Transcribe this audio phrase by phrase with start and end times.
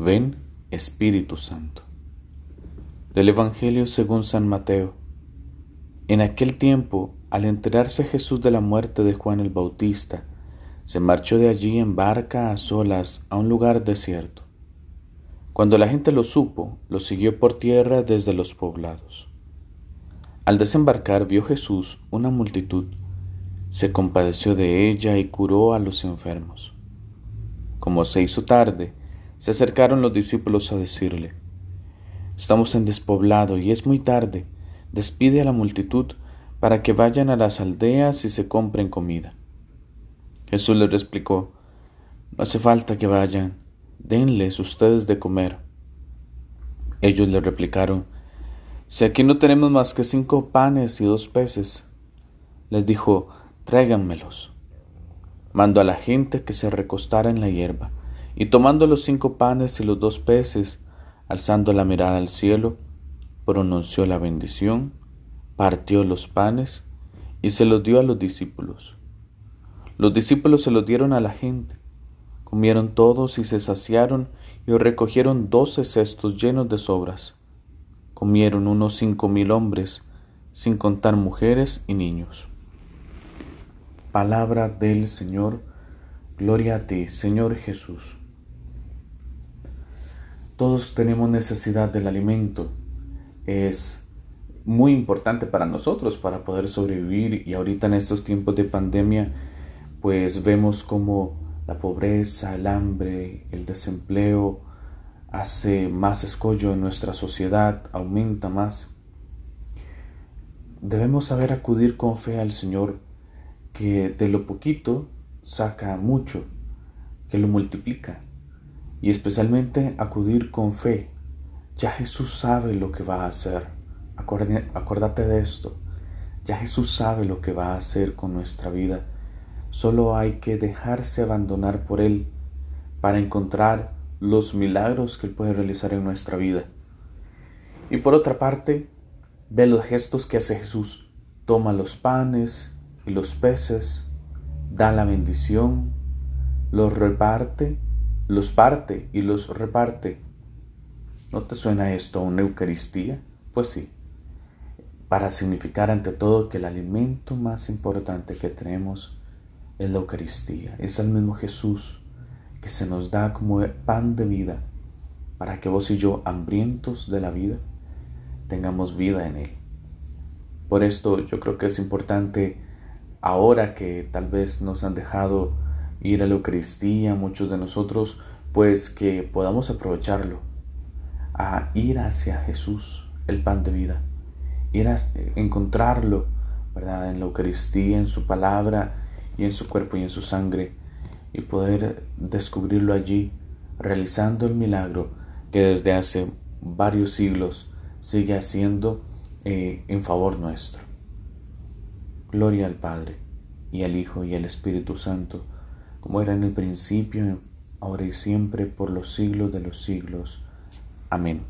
[0.00, 0.36] Ven,
[0.70, 1.82] Espíritu Santo.
[3.14, 4.94] Del Evangelio según San Mateo.
[6.06, 10.22] En aquel tiempo, al enterarse Jesús de la muerte de Juan el Bautista,
[10.84, 14.44] se marchó de allí en barca a solas a un lugar desierto.
[15.52, 19.28] Cuando la gente lo supo, lo siguió por tierra desde los poblados.
[20.44, 22.84] Al desembarcar vio Jesús una multitud,
[23.70, 26.72] se compadeció de ella y curó a los enfermos.
[27.80, 28.94] Como se hizo tarde,
[29.38, 31.34] se acercaron los discípulos a decirle,
[32.36, 34.46] Estamos en despoblado y es muy tarde,
[34.92, 36.12] despide a la multitud
[36.60, 39.34] para que vayan a las aldeas y se compren comida.
[40.48, 41.52] Jesús les explicó,
[42.36, 43.58] No hace falta que vayan,
[43.98, 45.58] denles ustedes de comer.
[47.00, 48.06] Ellos le replicaron,
[48.86, 51.84] Si aquí no tenemos más que cinco panes y dos peces.
[52.70, 53.28] Les dijo,
[53.64, 54.52] Tráiganmelos.
[55.52, 57.90] Mandó a la gente que se recostara en la hierba,
[58.40, 60.78] y tomando los cinco panes y los dos peces,
[61.26, 62.76] alzando la mirada al cielo,
[63.44, 64.92] pronunció la bendición,
[65.56, 66.84] partió los panes
[67.42, 68.96] y se los dio a los discípulos.
[69.96, 71.74] Los discípulos se los dieron a la gente.
[72.44, 74.28] Comieron todos y se saciaron
[74.68, 77.34] y recogieron doce cestos llenos de sobras.
[78.14, 80.04] Comieron unos cinco mil hombres,
[80.52, 82.46] sin contar mujeres y niños.
[84.12, 85.60] Palabra del Señor.
[86.38, 88.18] Gloria a ti, Señor Jesús.
[90.58, 92.72] Todos tenemos necesidad del alimento.
[93.46, 94.02] Es
[94.64, 99.32] muy importante para nosotros para poder sobrevivir y ahorita en estos tiempos de pandemia
[100.02, 104.62] pues vemos como la pobreza, el hambre, el desempleo
[105.28, 108.90] hace más escollo en nuestra sociedad, aumenta más.
[110.80, 112.98] Debemos saber acudir con fe al Señor,
[113.72, 115.06] que de lo poquito
[115.44, 116.46] saca mucho,
[117.28, 118.22] que lo multiplica,
[119.00, 121.10] y especialmente acudir con fe.
[121.76, 123.68] Ya Jesús sabe lo que va a hacer.
[124.16, 125.76] Acuérdate de esto.
[126.44, 129.04] Ya Jesús sabe lo que va a hacer con nuestra vida
[129.70, 132.26] Solo hay que dejarse abandonar por Él
[133.00, 136.64] para encontrar los milagros que Él puede realizar en nuestra vida.
[137.90, 138.88] Y por otra parte,
[139.50, 141.10] ve los gestos que hace Jesús.
[141.44, 142.74] Toma los panes
[143.06, 144.10] y los peces,
[144.70, 145.92] da la bendición,
[146.70, 147.78] los reparte,
[148.28, 150.20] los parte y los reparte.
[151.32, 153.20] ¿No te suena esto a una Eucaristía?
[153.52, 153.90] Pues sí,
[155.08, 159.18] para significar ante todo que el alimento más importante que tenemos
[159.78, 162.02] es la Eucaristía, es el mismo Jesús
[162.60, 164.62] que se nos da como pan de vida
[165.38, 167.56] para que vos y yo, hambrientos de la vida,
[168.48, 169.50] tengamos vida en Él.
[170.68, 172.60] Por esto yo creo que es importante,
[173.20, 175.56] ahora que tal vez nos han dejado
[176.00, 178.18] ir a la Eucaristía, muchos de nosotros,
[178.52, 180.40] pues que podamos aprovecharlo,
[181.34, 184.02] a ir hacia Jesús, el pan de vida,
[184.72, 184.96] ir a
[185.36, 186.26] encontrarlo,
[186.74, 187.10] ¿verdad?
[187.10, 189.04] En la Eucaristía, en su palabra,
[189.38, 190.72] y en su cuerpo y en su sangre
[191.32, 193.32] y poder descubrirlo allí
[193.78, 195.12] realizando el milagro
[195.52, 196.26] que desde hace
[196.60, 197.70] varios siglos
[198.00, 199.02] sigue haciendo
[199.44, 200.82] eh, en favor nuestro.
[202.30, 203.16] Gloria al Padre
[203.70, 205.46] y al Hijo y al Espíritu Santo,
[206.08, 207.38] como era en el principio,
[207.80, 210.42] ahora y siempre, por los siglos de los siglos.
[211.10, 211.42] Amén.